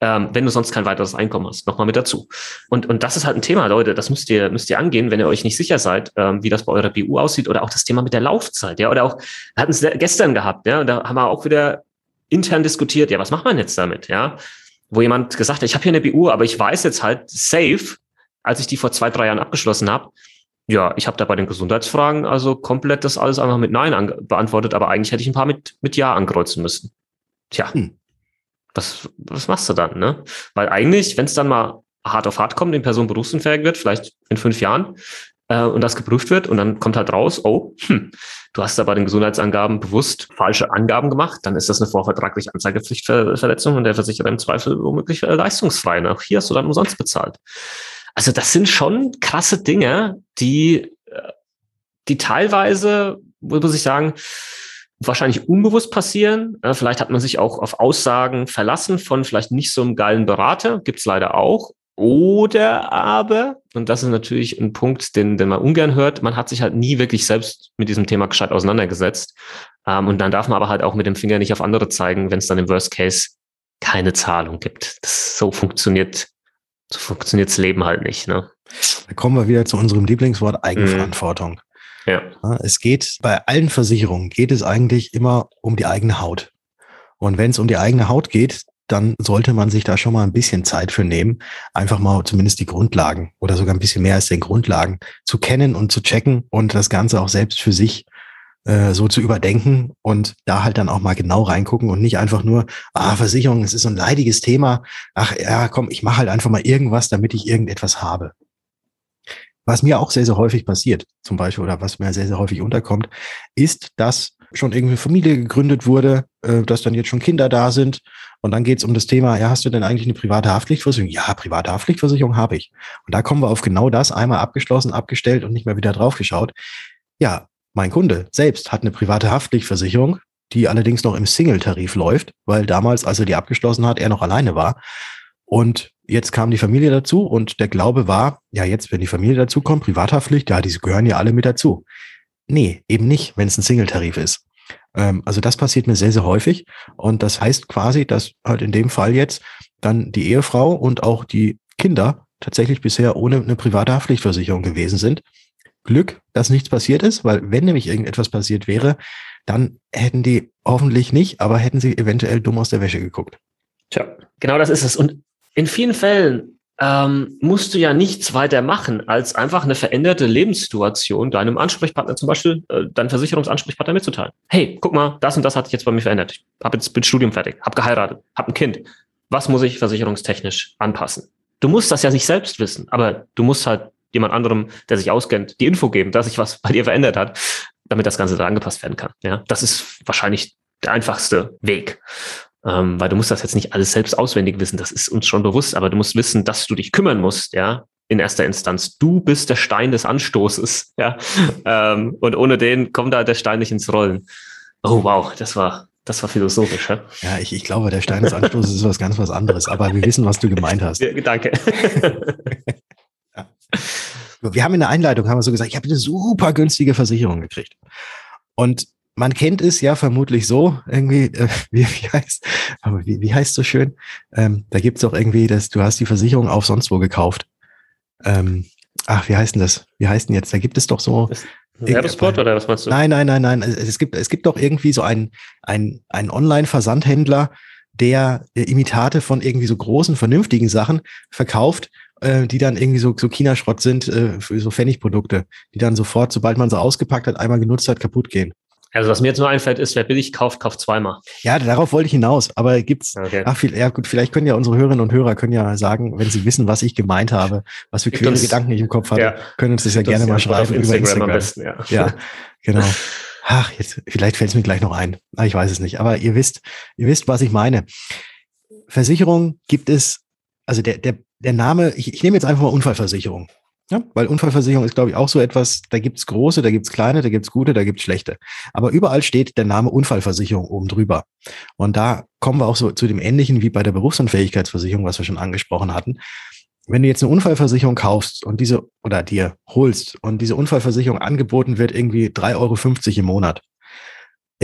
ähm, 0.05 0.29
wenn 0.33 0.45
du 0.45 0.51
sonst 0.51 0.71
kein 0.71 0.85
weiteres 0.85 1.15
Einkommen 1.15 1.47
hast. 1.47 1.65
Nochmal 1.65 1.87
mit 1.87 1.95
dazu. 1.95 2.27
Und, 2.69 2.85
und 2.85 3.01
das 3.01 3.17
ist 3.17 3.25
halt 3.25 3.35
ein 3.35 3.41
Thema, 3.41 3.65
Leute, 3.65 3.95
das 3.95 4.11
müsst 4.11 4.29
ihr, 4.29 4.51
müsst 4.51 4.69
ihr 4.69 4.77
angehen, 4.77 5.09
wenn 5.09 5.19
ihr 5.19 5.27
euch 5.27 5.43
nicht 5.43 5.57
sicher 5.57 5.79
seid, 5.79 6.11
ähm, 6.15 6.43
wie 6.43 6.49
das 6.49 6.63
bei 6.63 6.71
eurer 6.71 6.91
BU 6.91 7.17
aussieht 7.17 7.49
oder 7.49 7.63
auch 7.63 7.69
das 7.71 7.83
Thema 7.83 8.03
mit 8.03 8.13
der 8.13 8.21
Laufzeit, 8.21 8.79
ja, 8.79 8.91
oder 8.91 9.03
auch, 9.03 9.17
wir 9.17 9.61
hatten 9.61 9.71
es 9.71 9.81
gestern 9.81 10.35
gehabt, 10.35 10.67
ja, 10.67 10.81
und 10.81 10.87
da 10.87 11.03
haben 11.03 11.15
wir 11.15 11.27
auch 11.27 11.43
wieder 11.45 11.83
intern 12.29 12.61
diskutiert, 12.61 13.09
ja, 13.09 13.17
was 13.17 13.31
macht 13.31 13.45
man 13.45 13.57
jetzt 13.57 13.77
damit, 13.77 14.07
ja? 14.07 14.37
wo 14.89 15.01
jemand 15.01 15.35
gesagt 15.35 15.61
hat, 15.61 15.63
ich 15.63 15.73
habe 15.73 15.83
hier 15.83 15.91
eine 15.91 16.01
BU, 16.01 16.29
aber 16.29 16.43
ich 16.43 16.57
weiß 16.57 16.83
jetzt 16.83 17.03
halt 17.03 17.29
safe, 17.29 17.97
als 18.43 18.59
ich 18.59 18.67
die 18.67 18.77
vor 18.77 18.91
zwei, 18.91 19.09
drei 19.09 19.27
Jahren 19.27 19.39
abgeschlossen 19.39 19.89
habe, 19.89 20.09
ja, 20.67 20.93
ich 20.97 21.07
habe 21.07 21.17
da 21.17 21.25
bei 21.25 21.35
den 21.35 21.45
Gesundheitsfragen 21.45 22.25
also 22.25 22.55
komplett 22.55 23.03
das 23.03 23.17
alles 23.17 23.37
einfach 23.37 23.57
mit 23.57 23.71
Nein 23.71 24.13
beantwortet, 24.21 24.73
aber 24.73 24.87
eigentlich 24.89 25.11
hätte 25.11 25.21
ich 25.21 25.29
ein 25.29 25.33
paar 25.33 25.45
mit, 25.45 25.75
mit 25.81 25.95
Ja 25.95 26.15
ankreuzen 26.15 26.63
müssen. 26.63 26.91
Tja, 27.51 27.71
hm. 27.71 27.97
Was, 28.75 29.09
was 29.17 29.47
machst 29.47 29.67
du 29.69 29.73
dann, 29.73 29.97
ne? 29.97 30.23
Weil 30.53 30.69
eigentlich, 30.69 31.17
wenn 31.17 31.25
es 31.25 31.33
dann 31.33 31.47
mal 31.47 31.81
hart 32.05 32.27
auf 32.27 32.39
hart 32.39 32.55
kommt, 32.55 32.73
den 32.73 32.83
Person 32.83 33.07
berufsunfähig 33.07 33.63
wird, 33.63 33.77
vielleicht 33.77 34.13
in 34.29 34.37
fünf 34.37 34.61
Jahren, 34.61 34.95
äh, 35.47 35.61
und 35.61 35.81
das 35.81 35.95
geprüft 35.95 36.29
wird 36.29 36.47
und 36.47 36.57
dann 36.57 36.79
kommt 36.79 36.97
halt 36.97 37.11
raus, 37.11 37.43
oh, 37.43 37.75
hm, 37.81 38.11
du 38.53 38.63
hast 38.63 38.77
da 38.77 38.83
bei 38.83 38.95
den 38.95 39.05
Gesundheitsangaben 39.05 39.79
bewusst 39.79 40.27
falsche 40.35 40.71
Angaben 40.71 41.09
gemacht, 41.09 41.41
dann 41.43 41.55
ist 41.55 41.69
das 41.69 41.81
eine 41.81 41.89
vorvertragliche 41.89 42.53
Anzeigepflichtverletzung 42.53 43.75
und 43.75 43.83
der 43.83 43.95
Versicherer 43.95 44.29
im 44.29 44.39
Zweifel 44.39 44.77
womöglich 44.81 45.23
äh, 45.23 45.33
leistungsfrei. 45.33 45.99
Ne? 45.99 46.15
Hier 46.25 46.37
hast 46.37 46.49
du 46.49 46.53
dann 46.53 46.65
umsonst 46.65 46.97
bezahlt. 46.97 47.37
Also 48.15 48.31
das 48.31 48.51
sind 48.53 48.69
schon 48.69 49.11
krasse 49.19 49.61
Dinge, 49.61 50.21
die, 50.39 50.91
äh, 51.05 51.31
die 52.07 52.17
teilweise, 52.17 53.17
muss 53.41 53.75
ich 53.75 53.81
sagen, 53.81 54.13
wahrscheinlich 54.99 55.47
unbewusst 55.49 55.91
passieren. 55.91 56.57
Vielleicht 56.73 57.01
hat 57.01 57.09
man 57.09 57.19
sich 57.19 57.39
auch 57.39 57.59
auf 57.59 57.79
Aussagen 57.79 58.47
verlassen 58.47 58.99
von 58.99 59.23
vielleicht 59.23 59.51
nicht 59.51 59.73
so 59.73 59.81
einem 59.81 59.95
geilen 59.95 60.25
Berater, 60.25 60.79
gibt's 60.79 61.05
leider 61.05 61.35
auch. 61.35 61.71
Oder 61.97 62.91
aber, 62.91 63.61
und 63.73 63.87
das 63.87 64.03
ist 64.03 64.09
natürlich 64.09 64.59
ein 64.59 64.73
Punkt, 64.73 65.15
den, 65.15 65.37
den 65.37 65.47
man 65.47 65.61
ungern 65.61 65.95
hört, 65.95 66.23
man 66.23 66.35
hat 66.35 66.49
sich 66.49 66.61
halt 66.61 66.75
nie 66.75 66.97
wirklich 66.97 67.25
selbst 67.25 67.71
mit 67.77 67.87
diesem 67.87 68.05
Thema 68.05 68.27
gescheit 68.27 68.51
auseinandergesetzt. 68.51 69.37
Ähm, 69.87 70.07
und 70.07 70.19
dann 70.19 70.31
darf 70.31 70.49
man 70.49 70.57
aber 70.57 70.67
halt 70.67 70.83
auch 70.83 70.93
mit 70.93 71.05
dem 71.05 71.15
Finger 71.15 71.39
nicht 71.39 71.53
auf 71.53 71.61
andere 71.61 71.87
zeigen, 71.87 72.31
wenn 72.31 72.39
es 72.39 72.47
dann 72.47 72.57
im 72.57 72.67
Worst 72.67 72.91
Case 72.91 73.29
keine 73.79 74.11
Zahlung 74.11 74.59
gibt. 74.59 74.97
Das 75.03 75.37
so 75.37 75.51
funktioniert, 75.51 76.27
so 76.91 76.99
funktioniert's 76.99 77.57
Leben 77.57 77.85
halt 77.85 78.01
nicht. 78.01 78.27
Ne? 78.27 78.49
Da 79.07 79.13
kommen 79.13 79.37
wir 79.37 79.47
wieder 79.47 79.63
zu 79.63 79.77
unserem 79.77 80.03
Lieblingswort 80.05 80.65
Eigenverantwortung. 80.65 81.61
Ja. 82.05 82.21
Es 82.61 82.79
geht 82.79 83.17
bei 83.21 83.45
allen 83.47 83.69
Versicherungen 83.69 84.29
geht 84.29 84.51
es 84.51 84.63
eigentlich 84.63 85.13
immer 85.13 85.49
um 85.61 85.75
die 85.75 85.85
eigene 85.85 86.21
Haut. 86.21 86.51
Und 87.17 87.37
wenn 87.37 87.51
es 87.51 87.59
um 87.59 87.67
die 87.67 87.77
eigene 87.77 88.09
Haut 88.09 88.29
geht, 88.29 88.63
dann 88.87 89.15
sollte 89.19 89.53
man 89.53 89.69
sich 89.69 89.83
da 89.83 89.97
schon 89.97 90.13
mal 90.13 90.23
ein 90.23 90.33
bisschen 90.33 90.63
Zeit 90.63 90.91
für 90.91 91.03
nehmen, 91.03 91.39
einfach 91.73 91.97
mal 91.97 92.23
zumindest 92.23 92.59
die 92.59 92.67
Grundlagen 92.67 93.31
oder 93.39 93.55
sogar 93.57 93.73
ein 93.73 93.79
bisschen 93.79 94.03
mehr 94.03 94.15
als 94.15 94.27
den 94.27 94.39
Grundlagen 94.39 94.99
zu 95.23 95.39
kennen 95.39 95.75
und 95.75 95.91
zu 95.91 96.01
checken 96.01 96.43
und 96.49 96.75
das 96.75 96.89
Ganze 96.89 97.19
auch 97.21 97.29
selbst 97.29 97.61
für 97.61 97.73
sich 97.73 98.05
äh, 98.65 98.93
so 98.93 99.07
zu 99.07 99.21
überdenken 99.21 99.93
und 100.01 100.35
da 100.45 100.63
halt 100.63 100.77
dann 100.77 100.89
auch 100.89 100.99
mal 100.99 101.15
genau 101.15 101.43
reingucken 101.43 101.89
und 101.89 102.01
nicht 102.01 102.17
einfach 102.17 102.43
nur, 102.43 102.65
ah, 102.93 103.15
Versicherung, 103.15 103.63
es 103.63 103.73
ist 103.73 103.83
so 103.83 103.89
ein 103.89 103.95
leidiges 103.95 104.41
Thema, 104.41 104.83
ach 105.15 105.35
ja, 105.37 105.67
komm, 105.67 105.89
ich 105.89 106.03
mache 106.03 106.17
halt 106.17 106.29
einfach 106.29 106.49
mal 106.49 106.61
irgendwas, 106.61 107.09
damit 107.09 107.33
ich 107.33 107.47
irgendetwas 107.47 108.01
habe. 108.01 108.33
Was 109.65 109.81
mir 109.81 109.99
auch 109.99 110.11
sehr, 110.11 110.25
sehr 110.25 110.37
häufig 110.37 110.65
passiert, 110.65 111.05
zum 111.23 111.37
Beispiel, 111.37 111.63
oder 111.63 111.81
was 111.81 111.97
mir 111.99 112.13
sehr, 112.13 112.27
sehr 112.27 112.37
häufig 112.37 112.61
unterkommt, 112.61 113.09
ist, 113.55 113.89
dass 113.95 114.37
schon 114.53 114.71
irgendwie 114.71 114.97
Familie 114.97 115.37
gegründet 115.37 115.85
wurde, 115.87 116.25
äh, 116.43 116.61
dass 116.61 116.83
dann 116.83 116.93
jetzt 116.93 117.09
schon 117.09 117.19
Kinder 117.19 117.49
da 117.49 117.71
sind. 117.71 117.99
Und 118.41 118.51
dann 118.51 118.63
geht 118.63 118.77
es 118.77 118.83
um 118.83 118.93
das 118.93 119.07
Thema, 119.07 119.37
ja, 119.37 119.49
hast 119.49 119.65
du 119.65 119.69
denn 119.69 119.83
eigentlich 119.83 120.05
eine 120.05 120.13
private 120.13 120.49
Haftpflichtversicherung? 120.51 121.09
Ja, 121.09 121.33
private 121.33 121.71
Haftpflichtversicherung 121.71 122.35
habe 122.35 122.57
ich. 122.57 122.71
Und 123.05 123.15
da 123.15 123.21
kommen 123.21 123.41
wir 123.41 123.49
auf 123.49 123.61
genau 123.61 123.89
das, 123.89 124.11
einmal 124.11 124.39
abgeschlossen, 124.39 124.93
abgestellt 124.93 125.43
und 125.43 125.51
nicht 125.51 125.65
mehr 125.65 125.77
wieder 125.77 125.93
draufgeschaut. 125.93 126.51
Ja, 127.19 127.47
mein 127.73 127.89
Kunde 127.89 128.27
selbst 128.31 128.71
hat 128.71 128.81
eine 128.81 128.91
private 128.91 129.31
Haftpflichtversicherung, 129.31 130.19
die 130.53 130.67
allerdings 130.67 131.03
noch 131.03 131.15
im 131.15 131.25
Single-Tarif 131.25 131.95
läuft, 131.95 132.31
weil 132.45 132.65
damals, 132.65 133.03
als 133.03 133.19
er 133.19 133.25
die 133.25 133.35
abgeschlossen 133.35 133.85
hat, 133.85 133.99
er 133.99 134.09
noch 134.09 134.21
alleine 134.21 134.53
war. 134.53 134.79
Und 135.45 135.91
jetzt 136.07 136.31
kam 136.31 136.51
die 136.51 136.57
Familie 136.57 136.91
dazu 136.91 137.25
und 137.25 137.59
der 137.59 137.67
Glaube 137.67 138.07
war, 138.07 138.41
ja, 138.51 138.63
jetzt, 138.63 138.91
wenn 138.91 139.01
die 139.01 139.07
Familie 139.07 139.35
dazu 139.35 139.61
kommt, 139.61 139.83
Privathaftpflicht, 139.83 140.49
ja, 140.49 140.61
diese 140.61 140.79
gehören 140.79 141.05
ja 141.05 141.17
alle 141.17 141.33
mit 141.33 141.45
dazu. 141.45 141.85
Nee, 142.47 142.83
eben 142.87 143.07
nicht, 143.07 143.37
wenn 143.37 143.47
es 143.47 143.57
ein 143.57 143.63
Single-Tarif 143.63 144.17
ist. 144.17 144.45
Ähm, 144.95 145.21
also 145.25 145.41
das 145.41 145.57
passiert 145.57 145.87
mir 145.87 145.95
sehr, 145.95 146.11
sehr 146.11 146.23
häufig. 146.23 146.65
Und 146.95 147.23
das 147.23 147.41
heißt 147.41 147.67
quasi, 147.67 148.05
dass 148.05 148.31
halt 148.45 148.61
in 148.61 148.71
dem 148.71 148.89
Fall 148.89 149.15
jetzt 149.15 149.41
dann 149.81 150.11
die 150.11 150.29
Ehefrau 150.29 150.73
und 150.73 151.03
auch 151.03 151.25
die 151.25 151.59
Kinder 151.77 152.25
tatsächlich 152.39 152.81
bisher 152.81 153.15
ohne 153.15 153.37
eine 153.37 153.55
private 153.55 153.93
Haftpflichtversicherung 153.93 154.61
gewesen 154.61 154.97
sind. 154.97 155.21
Glück, 155.83 156.21
dass 156.33 156.49
nichts 156.49 156.69
passiert 156.69 157.03
ist, 157.03 157.23
weil 157.23 157.51
wenn 157.51 157.65
nämlich 157.65 157.87
irgendetwas 157.87 158.29
passiert 158.29 158.67
wäre, 158.67 158.97
dann 159.45 159.79
hätten 159.93 160.23
die 160.23 160.51
hoffentlich 160.65 161.13
nicht, 161.13 161.41
aber 161.41 161.59
hätten 161.59 161.79
sie 161.79 161.97
eventuell 161.97 162.41
dumm 162.41 162.57
aus 162.57 162.69
der 162.69 162.81
Wäsche 162.81 162.99
geguckt. 162.99 163.37
Tja, 163.91 164.17
genau 164.39 164.57
das 164.57 164.69
ist 164.69 164.83
es. 164.83 164.95
Und 164.95 165.23
in 165.55 165.67
vielen 165.67 165.93
Fällen 165.93 166.59
ähm, 166.79 167.37
musst 167.41 167.73
du 167.73 167.77
ja 167.77 167.93
nichts 167.93 168.33
weiter 168.33 168.61
machen, 168.61 169.07
als 169.07 169.33
einfach 169.33 169.63
eine 169.63 169.75
veränderte 169.75 170.25
Lebenssituation 170.25 171.31
deinem 171.31 171.57
Ansprechpartner, 171.57 172.15
zum 172.17 172.27
Beispiel 172.27 172.63
äh, 172.67 172.83
deinem 172.91 173.09
Versicherungsansprechpartner 173.09 173.93
mitzuteilen. 173.93 174.31
Hey, 174.47 174.77
guck 174.81 174.93
mal, 174.93 175.17
das 175.21 175.37
und 175.37 175.43
das 175.43 175.55
hat 175.55 175.65
sich 175.65 175.73
jetzt 175.73 175.85
bei 175.85 175.91
mir 175.91 176.01
verändert. 176.01 176.33
Ich 176.33 176.45
habe 176.63 176.77
jetzt 176.77 176.93
mit 176.93 177.05
Studium 177.05 177.31
fertig, 177.31 177.57
habe 177.61 177.75
geheiratet, 177.75 178.19
habe 178.35 178.51
ein 178.51 178.53
Kind. 178.53 178.81
Was 179.29 179.47
muss 179.47 179.63
ich 179.63 179.79
versicherungstechnisch 179.79 180.75
anpassen? 180.77 181.29
Du 181.61 181.69
musst 181.69 181.91
das 181.91 182.03
ja 182.03 182.11
nicht 182.11 182.25
selbst 182.25 182.59
wissen, 182.59 182.87
aber 182.89 183.25
du 183.35 183.43
musst 183.43 183.65
halt 183.65 183.89
jemand 184.11 184.33
anderem, 184.33 184.67
der 184.89 184.97
sich 184.97 185.11
auskennt, 185.11 185.59
die 185.59 185.65
Info 185.65 185.89
geben, 185.89 186.11
dass 186.11 186.25
sich 186.25 186.37
was 186.37 186.59
bei 186.59 186.71
dir 186.71 186.83
verändert 186.83 187.15
hat, 187.15 187.39
damit 187.85 188.05
das 188.05 188.17
Ganze 188.17 188.35
da 188.35 188.45
angepasst 188.45 188.83
werden 188.83 188.97
kann. 188.97 189.11
Ja, 189.23 189.43
das 189.47 189.63
ist 189.63 190.01
wahrscheinlich 190.05 190.55
der 190.83 190.91
einfachste 190.91 191.57
Weg. 191.61 192.01
Ähm, 192.65 192.99
weil 192.99 193.09
du 193.09 193.15
musst 193.15 193.29
das 193.29 193.43
jetzt 193.43 193.53
nicht 193.53 193.73
alles 193.73 193.91
selbst 193.91 194.17
auswendig 194.17 194.59
wissen, 194.59 194.77
das 194.77 194.91
ist 194.91 195.07
uns 195.09 195.27
schon 195.27 195.43
bewusst, 195.43 195.75
aber 195.75 195.89
du 195.89 195.97
musst 195.97 196.15
wissen, 196.15 196.43
dass 196.45 196.65
du 196.65 196.73
dich 196.73 196.91
kümmern 196.91 197.21
musst, 197.21 197.53
ja, 197.53 197.85
in 198.07 198.19
erster 198.19 198.45
Instanz. 198.45 198.97
Du 198.97 199.19
bist 199.19 199.49
der 199.49 199.55
Stein 199.55 199.91
des 199.91 200.05
Anstoßes, 200.05 200.93
ja. 200.97 201.17
Ähm, 201.65 202.15
und 202.19 202.35
ohne 202.35 202.57
den 202.57 202.91
kommt 202.91 203.13
da 203.13 203.23
der 203.23 203.35
Stein 203.35 203.59
nicht 203.59 203.71
ins 203.71 203.91
Rollen. 203.91 204.25
Oh 204.83 205.03
wow, 205.03 205.33
das 205.35 205.55
war, 205.55 205.87
das 206.05 206.21
war 206.21 206.29
philosophisch, 206.29 206.89
ja? 206.89 207.03
Ja, 207.21 207.37
ich, 207.39 207.53
ich 207.53 207.63
glaube, 207.63 207.89
der 207.89 208.01
Stein 208.01 208.23
des 208.23 208.33
Anstoßes 208.33 208.75
ist 208.75 208.83
was 208.83 208.99
ganz 208.99 209.17
was 209.17 209.29
anderes, 209.31 209.67
aber 209.67 209.93
wir 209.93 210.03
wissen, 210.03 210.25
was 210.25 210.39
du 210.39 210.49
gemeint 210.49 210.81
hast. 210.81 211.01
Ja, 211.01 211.11
danke. 211.21 211.51
ja. 213.35 213.47
Wir 214.41 214.63
haben 214.63 214.75
in 214.75 214.79
der 214.79 214.89
Einleitung 214.89 215.27
haben 215.27 215.39
wir 215.39 215.43
so 215.43 215.51
gesagt, 215.51 215.69
ich 215.69 215.75
habe 215.75 215.85
eine 215.85 215.95
super 215.97 216.53
günstige 216.53 216.93
Versicherung 216.93 217.41
gekriegt. 217.41 217.73
Und 218.53 218.87
man 219.15 219.33
kennt 219.33 219.61
es 219.61 219.81
ja 219.81 219.95
vermutlich 219.95 220.45
so, 220.45 220.79
irgendwie, 220.87 221.25
äh, 221.25 221.47
wie, 221.71 221.85
wie 221.85 222.09
heißt, 222.09 222.45
aber 222.81 223.05
wie, 223.05 223.21
wie 223.21 223.33
heißt 223.33 223.53
so 223.53 223.63
schön? 223.63 223.95
Ähm, 224.33 224.65
da 224.69 224.79
gibt's 224.79 225.03
auch 225.03 225.13
irgendwie, 225.13 225.47
dass 225.47 225.69
du 225.69 225.81
hast 225.81 225.99
die 225.99 226.05
Versicherung 226.05 226.47
auf 226.47 226.65
sonst 226.65 226.91
wo 226.91 226.99
gekauft. 226.99 227.47
Ähm, 228.23 228.65
ach, 229.07 229.27
wie 229.29 229.35
heißt 229.35 229.55
denn 229.55 229.61
das? 229.61 229.87
Wie 229.97 230.07
heißt 230.07 230.29
denn 230.29 230.35
jetzt? 230.35 230.53
Da 230.53 230.57
gibt 230.57 230.77
es 230.77 230.87
doch 230.87 230.99
so. 230.99 231.29
Werbespot 231.77 232.37
oder 232.37 232.55
was 232.55 232.67
meinst 232.67 232.85
du? 232.85 232.89
Nein, 232.89 233.09
nein, 233.09 233.27
nein, 233.27 233.41
nein. 233.41 233.61
Es 233.61 233.99
gibt, 233.99 234.15
es 234.15 234.29
gibt 234.29 234.45
doch 234.45 234.57
irgendwie 234.57 234.93
so 234.93 235.01
einen, 235.01 235.31
einen, 235.61 236.01
einen 236.09 236.29
Online-Versandhändler, 236.29 237.51
der 237.93 238.45
Imitate 238.53 239.21
von 239.21 239.41
irgendwie 239.41 239.67
so 239.67 239.75
großen, 239.75 240.15
vernünftigen 240.15 240.69
Sachen 240.69 241.01
verkauft, 241.31 241.89
äh, 242.21 242.47
die 242.47 242.57
dann 242.57 242.77
irgendwie 242.77 242.99
so, 242.99 243.13
so 243.17 243.29
China-Schrott 243.29 243.81
sind, 243.81 244.07
äh, 244.07 244.39
für 244.39 244.59
so 244.59 244.71
Pfennigprodukte, 244.71 245.45
die 245.73 245.79
dann 245.79 245.95
sofort, 245.95 246.31
sobald 246.31 246.57
man 246.57 246.69
sie 246.69 246.79
ausgepackt 246.79 247.27
hat, 247.27 247.39
einmal 247.39 247.59
genutzt 247.59 247.87
hat, 247.87 247.99
kaputt 247.99 248.29
gehen. 248.29 248.53
Also 248.95 249.09
was 249.09 249.19
mir 249.19 249.27
jetzt 249.27 249.39
nur 249.39 249.49
einfällt, 249.49 249.77
ist, 249.77 249.95
wer 249.95 250.05
billig 250.05 250.31
kauft, 250.31 250.61
kauft 250.61 250.79
zweimal. 250.79 251.19
Ja, 251.41 251.59
darauf 251.59 251.91
wollte 251.91 252.05
ich 252.05 252.13
hinaus. 252.13 252.49
Aber 252.55 252.81
gibt's, 252.81 253.15
okay. 253.17 253.43
ach, 253.43 253.57
viel, 253.57 253.75
ja 253.75 253.89
gut, 253.89 254.07
vielleicht 254.07 254.31
können 254.31 254.47
ja 254.47 254.55
unsere 254.55 254.77
Hörerinnen 254.77 255.01
und 255.01 255.11
Hörer 255.11 255.35
können 255.35 255.51
ja 255.51 255.75
sagen, 255.75 256.17
wenn 256.17 256.29
sie 256.29 256.45
wissen, 256.45 256.65
was 256.67 256.81
ich 256.81 256.95
gemeint 256.95 257.33
habe, 257.33 257.63
was 257.91 258.03
für 258.03 258.11
quere 258.11 258.33
Gedanken 258.33 258.71
ich 258.71 258.79
im 258.79 258.87
Kopf 258.87 259.11
hatte, 259.11 259.21
ja. 259.21 259.35
können 259.57 259.73
uns 259.73 259.83
das 259.83 259.95
ja 259.95 260.01
gerne 260.01 260.25
mal 260.25 260.39
schreiben 260.39 260.73
Instagram 260.73 260.83
über 260.83 260.97
Instagram. 260.97 261.29
Am 261.29 261.35
besten, 261.35 261.61
ja. 261.61 261.75
ja, 261.89 262.13
genau. 262.63 262.85
Ach, 263.47 263.71
jetzt, 263.77 264.01
vielleicht 264.07 264.37
fällt 264.37 264.51
es 264.51 264.55
mir 264.55 264.63
gleich 264.63 264.81
noch 264.81 264.93
ein. 264.93 265.17
Ah, 265.35 265.45
ich 265.45 265.53
weiß 265.53 265.69
es 265.69 265.79
nicht. 265.79 265.99
Aber 265.99 266.17
ihr 266.17 266.33
wisst, 266.33 266.61
ihr 266.95 267.07
wisst, 267.07 267.27
was 267.27 267.41
ich 267.41 267.51
meine. 267.51 267.85
Versicherung 268.87 269.59
gibt 269.67 269.89
es, 269.89 270.21
also 270.65 270.81
der, 270.81 270.97
der, 270.97 271.17
der 271.39 271.53
Name, 271.53 271.93
ich, 271.95 272.13
ich 272.13 272.23
nehme 272.23 272.37
jetzt 272.37 272.45
einfach 272.45 272.63
mal 272.63 272.69
Unfallversicherung. 272.69 273.49
Ja, 273.91 274.01
weil 274.15 274.25
Unfallversicherung 274.25 274.83
ist, 274.83 274.95
glaube 274.95 275.11
ich, 275.11 275.15
auch 275.15 275.29
so 275.29 275.39
etwas, 275.39 275.83
da 275.91 275.99
gibt's 275.99 276.25
große, 276.25 276.63
da 276.63 276.71
gibt's 276.71 276.91
kleine, 276.91 277.21
da 277.21 277.29
gibt's 277.29 277.51
gute, 277.51 277.73
da 277.73 277.83
gibt's 277.83 278.01
schlechte. 278.01 278.37
Aber 278.73 278.89
überall 278.89 279.21
steht 279.21 279.57
der 279.57 279.65
Name 279.65 279.91
Unfallversicherung 279.91 280.65
oben 280.65 280.87
drüber. 280.87 281.25
Und 281.77 281.95
da 281.95 282.25
kommen 282.39 282.59
wir 282.59 282.65
auch 282.65 282.75
so 282.75 282.89
zu 282.91 283.05
dem 283.05 283.19
Ähnlichen 283.19 283.61
wie 283.61 283.69
bei 283.69 283.83
der 283.83 283.91
Berufsunfähigkeitsversicherung, 283.91 285.05
was 285.05 285.19
wir 285.19 285.25
schon 285.25 285.37
angesprochen 285.37 285.93
hatten. 285.93 286.17
Wenn 286.87 287.03
du 287.03 287.07
jetzt 287.07 287.21
eine 287.21 287.31
Unfallversicherung 287.31 287.95
kaufst 287.95 288.43
und 288.43 288.59
diese 288.59 288.83
oder 289.03 289.21
dir 289.21 289.55
holst 289.67 290.17
und 290.21 290.39
diese 290.39 290.55
Unfallversicherung 290.55 291.19
angeboten 291.19 291.77
wird, 291.77 291.93
irgendwie 291.93 292.27
3,50 292.27 292.55
Euro 292.55 293.19
im 293.19 293.25
Monat, 293.25 293.61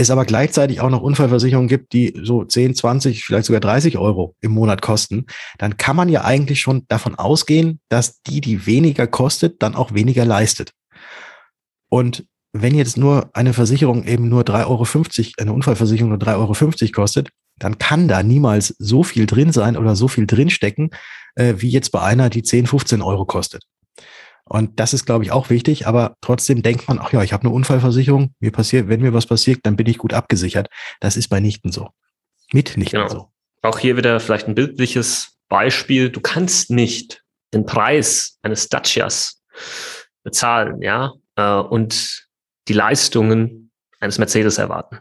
es 0.02 0.10
aber 0.10 0.24
gleichzeitig 0.24 0.80
auch 0.80 0.90
noch 0.90 1.02
Unfallversicherungen 1.02 1.68
gibt, 1.68 1.92
die 1.92 2.18
so 2.22 2.44
10, 2.44 2.74
20, 2.74 3.24
vielleicht 3.24 3.46
sogar 3.46 3.60
30 3.60 3.98
Euro 3.98 4.34
im 4.40 4.52
Monat 4.52 4.82
kosten, 4.82 5.26
dann 5.58 5.76
kann 5.76 5.96
man 5.96 6.08
ja 6.08 6.24
eigentlich 6.24 6.60
schon 6.60 6.86
davon 6.88 7.14
ausgehen, 7.14 7.80
dass 7.88 8.22
die, 8.22 8.40
die 8.40 8.66
weniger 8.66 9.06
kostet, 9.06 9.62
dann 9.62 9.74
auch 9.74 9.94
weniger 9.94 10.24
leistet. 10.24 10.72
Und 11.88 12.24
wenn 12.52 12.74
jetzt 12.74 12.96
nur 12.96 13.30
eine 13.32 13.54
Versicherung 13.54 14.04
eben 14.04 14.28
nur 14.28 14.42
3,50 14.42 14.66
Euro, 14.66 15.32
eine 15.38 15.52
Unfallversicherung 15.52 16.10
nur 16.10 16.18
3,50 16.18 16.82
Euro 16.82 16.92
kostet, 16.92 17.30
dann 17.58 17.78
kann 17.78 18.08
da 18.08 18.22
niemals 18.22 18.74
so 18.78 19.02
viel 19.02 19.26
drin 19.26 19.52
sein 19.52 19.76
oder 19.76 19.96
so 19.96 20.08
viel 20.08 20.26
drinstecken, 20.26 20.90
äh, 21.34 21.54
wie 21.58 21.70
jetzt 21.70 21.90
bei 21.90 22.02
einer, 22.02 22.30
die 22.30 22.42
10, 22.42 22.66
15 22.66 23.02
Euro 23.02 23.24
kostet. 23.24 23.64
Und 24.52 24.78
das 24.80 24.92
ist, 24.92 25.06
glaube 25.06 25.24
ich, 25.24 25.32
auch 25.32 25.48
wichtig, 25.48 25.86
aber 25.86 26.18
trotzdem 26.20 26.60
denkt 26.62 26.86
man, 26.86 26.98
ach 26.98 27.10
ja, 27.10 27.22
ich 27.22 27.32
habe 27.32 27.44
eine 27.44 27.54
Unfallversicherung, 27.54 28.34
mir 28.38 28.52
passiert, 28.52 28.86
wenn 28.86 29.00
mir 29.00 29.14
was 29.14 29.24
passiert, 29.24 29.60
dann 29.62 29.76
bin 29.76 29.86
ich 29.86 29.96
gut 29.96 30.12
abgesichert. 30.12 30.68
Das 31.00 31.16
ist 31.16 31.28
bei 31.28 31.40
Nichten 31.40 31.72
so. 31.72 31.88
Mitnichten 32.52 33.00
genau. 33.00 33.08
so. 33.08 33.32
Auch 33.62 33.78
hier 33.78 33.96
wieder 33.96 34.20
vielleicht 34.20 34.48
ein 34.48 34.54
bildliches 34.54 35.38
Beispiel. 35.48 36.10
Du 36.10 36.20
kannst 36.20 36.68
nicht 36.68 37.22
den 37.54 37.64
Preis 37.64 38.36
eines 38.42 38.68
Dacias 38.68 39.42
bezahlen, 40.22 40.82
ja, 40.82 41.14
äh, 41.36 41.54
und 41.54 42.28
die 42.68 42.74
Leistungen 42.74 43.70
eines 44.00 44.18
Mercedes 44.18 44.58
erwarten. 44.58 44.98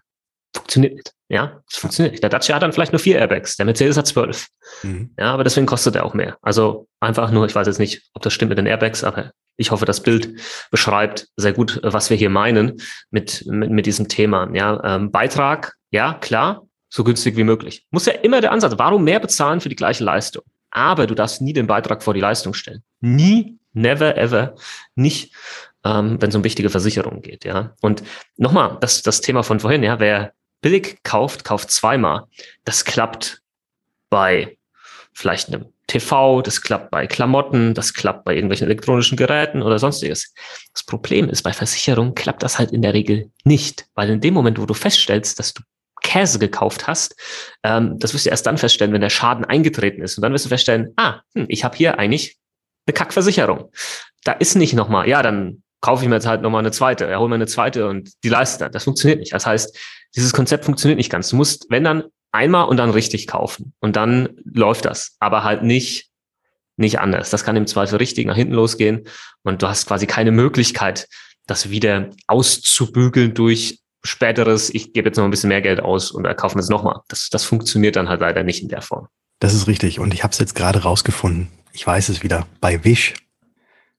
Funktioniert 0.56 0.96
nicht. 0.96 1.12
Ja, 1.28 1.62
das 1.70 1.78
funktioniert 1.78 2.14
nicht. 2.14 2.24
Der 2.24 2.30
Dacia 2.30 2.56
hat 2.56 2.64
dann 2.64 2.72
vielleicht 2.72 2.94
nur 2.94 3.00
vier 3.00 3.18
Airbags, 3.18 3.58
der 3.58 3.66
Mercedes 3.66 3.98
hat 3.98 4.08
zwölf. 4.08 4.48
Mhm. 4.84 5.14
Ja, 5.20 5.34
aber 5.34 5.44
deswegen 5.44 5.66
kostet 5.66 5.96
er 5.96 6.06
auch 6.06 6.14
mehr. 6.14 6.38
Also 6.42 6.88
einfach 7.02 7.32
nur, 7.32 7.46
ich 7.46 7.56
weiß 7.56 7.68
jetzt 7.68 7.80
nicht, 7.80 8.10
ob 8.14 8.22
das 8.22 8.32
stimmt 8.32 8.50
mit 8.50 8.58
den 8.58 8.66
Airbags, 8.66 9.04
aber 9.04 9.32
ich 9.58 9.72
hoffe, 9.72 9.86
das 9.86 10.02
Bild 10.02 10.40
beschreibt 10.72 11.28
sehr 11.36 11.54
gut, 11.54 11.80
was 11.84 12.10
wir 12.10 12.18
hier 12.18 12.30
meinen 12.30 12.82
mit, 13.10 13.46
mit, 13.48 13.70
mit 13.70 13.86
diesem 13.86 14.08
Thema. 14.08 14.50
Ja, 14.54 14.82
ähm, 14.84 15.12
Beitrag, 15.12 15.76
ja, 15.92 16.16
klar, 16.16 16.68
so 16.90 17.04
günstig 17.04 17.38
wie 17.38 17.44
möglich. 17.44 17.86
Muss 17.92 18.06
ja 18.06 18.14
immer 18.14 18.42
der 18.42 18.52
Ansatz. 18.52 18.74
Warum 18.78 19.04
mehr 19.04 19.20
bezahlen 19.20 19.62
für 19.62 19.70
die 19.70 19.76
gleiche 19.76 20.04
Leistung? 20.04 20.44
Aber 20.72 21.08
du 21.08 21.16
darfst 21.16 21.42
nie 21.42 21.54
den 21.54 21.68
Beitrag 21.68 22.04
vor 22.04 22.14
die 22.14 22.22
Leistung 22.22 22.54
stellen. 22.54 22.84
Nie, 23.02 23.60
never, 23.74 24.18
ever, 24.18 24.56
nicht, 24.96 25.34
ähm, 25.84 26.22
wenn 26.22 26.30
es 26.30 26.36
um 26.36 26.44
wichtige 26.44 26.70
Versicherungen 26.70 27.22
geht. 27.22 27.46
Ja. 27.46 27.76
Und 27.82 28.04
nochmal, 28.38 28.78
das, 28.82 29.02
das 29.02 29.22
Thema 29.22 29.44
von 29.44 29.60
vorhin, 29.60 29.84
ja, 29.84 30.00
wer 30.00 30.34
billig 30.62 31.00
kauft, 31.04 31.44
kauft 31.44 31.72
zweimal. 31.72 32.26
Das 32.64 32.86
klappt 32.86 33.42
bei 34.10 34.58
vielleicht 35.14 35.48
einem 35.48 35.74
TV, 35.92 36.42
das 36.42 36.62
klappt 36.62 36.90
bei 36.90 37.06
Klamotten, 37.06 37.74
das 37.74 37.94
klappt 37.94 38.24
bei 38.24 38.34
irgendwelchen 38.34 38.68
elektronischen 38.68 39.18
Geräten 39.18 39.62
oder 39.62 39.78
sonstiges. 39.78 40.34
Das 40.74 40.84
Problem 40.84 41.30
ist, 41.30 41.44
bei 41.44 41.52
Versicherungen 41.52 42.16
klappt 42.16 42.44
das 42.44 42.58
halt 42.58 42.72
in 42.72 42.82
der 42.82 42.94
Regel 42.94 43.30
nicht, 43.44 43.88
weil 43.94 44.10
in 44.10 44.22
dem 44.22 44.34
Moment, 44.34 44.58
wo 44.58 44.66
du 44.66 44.74
feststellst, 44.74 45.38
dass 45.38 45.54
du 45.54 45.64
Käse 46.02 46.40
gekauft 46.40 46.88
hast, 46.88 47.16
ähm, 47.64 48.00
das 48.00 48.14
wirst 48.14 48.26
du 48.26 48.30
erst 48.30 48.46
dann 48.46 48.58
feststellen, 48.58 48.94
wenn 48.94 49.02
der 49.02 49.10
Schaden 49.10 49.44
eingetreten 49.44 50.02
ist. 50.02 50.18
Und 50.18 50.22
dann 50.24 50.32
wirst 50.34 50.46
du 50.46 50.50
feststellen, 50.50 50.94
ah, 50.96 51.20
hm, 51.36 51.46
ich 51.50 51.64
habe 51.64 51.76
hier 51.76 52.00
eigentlich 52.00 52.38
eine 52.88 52.94
Kackversicherung. 52.94 53.72
Da 54.24 54.32
ist 54.32 54.56
nicht 54.56 54.74
nochmal, 54.74 55.10
ja, 55.10 55.22
dann 55.22 55.62
kaufe 55.82 56.04
ich 56.04 56.10
mir 56.10 56.16
jetzt 56.16 56.28
halt 56.28 56.42
nochmal 56.42 56.60
eine 56.60 56.72
zweite, 56.72 57.10
ja, 57.10 57.20
hol 57.20 57.28
mir 57.28 57.36
eine 57.36 57.48
zweite 57.48 57.88
und 57.88 58.12
die 58.24 58.30
leistet 58.30 58.62
dann. 58.62 58.72
Das 58.72 58.86
funktioniert 58.86 59.20
nicht. 59.20 59.34
Das 59.34 59.46
heißt, 59.46 59.78
dieses 60.16 60.32
Konzept 60.32 60.64
funktioniert 60.66 60.98
nicht 60.98 61.12
ganz. 61.12 61.30
Du 61.30 61.36
musst, 61.36 61.66
wenn 61.70 61.84
dann, 61.84 62.06
einmal 62.32 62.68
und 62.68 62.78
dann 62.78 62.90
richtig 62.90 63.28
kaufen. 63.28 63.74
Und 63.80 63.96
dann 63.96 64.30
läuft 64.44 64.86
das. 64.86 65.16
Aber 65.20 65.44
halt 65.44 65.64
nicht, 65.64 66.10
nicht 66.78 67.00
anders. 67.00 67.30
Das 67.30 67.44
kann 67.44 67.56
im 67.56 67.68
Zweifel 67.68 67.98
richtig 67.98 68.26
nach 68.26 68.36
hinten 68.36 68.54
losgehen. 68.54 69.08
Und 69.44 69.62
du 69.62 69.68
hast 69.68 69.88
quasi 69.88 70.08
keine 70.08 70.32
Möglichkeit, 70.32 71.08
das 71.48 71.70
wieder 71.70 72.10
auszubügeln 72.28 73.34
durch 73.34 73.80
späteres, 74.04 74.74
ich 74.74 74.94
gebe 74.94 75.10
jetzt 75.10 75.18
noch 75.18 75.26
ein 75.26 75.32
bisschen 75.32 75.50
mehr 75.50 75.62
Geld 75.62 75.80
aus 75.80 76.12
und 76.12 76.26
erkaufen 76.26 76.60
es 76.60 76.70
nochmal. 76.70 77.02
Das, 77.08 77.30
das 77.30 77.44
funktioniert 77.44 77.96
dann 77.96 78.10
halt 78.10 78.22
leider 78.22 78.44
nicht 78.44 78.62
in 78.62 78.70
der 78.70 78.82
Form. 78.82 79.08
Das 79.40 79.54
ist 79.54 79.68
richtig. 79.68 80.00
Und 80.00 80.14
ich 80.14 80.24
habe 80.24 80.32
es 80.32 80.40
jetzt 80.40 80.56
gerade 80.56 80.84
rausgefunden. 80.84 81.50
Ich 81.74 81.86
weiß 81.86 82.10
es 82.10 82.24
wieder. 82.24 82.48
Bei 82.60 82.84
Wish. 82.84 83.16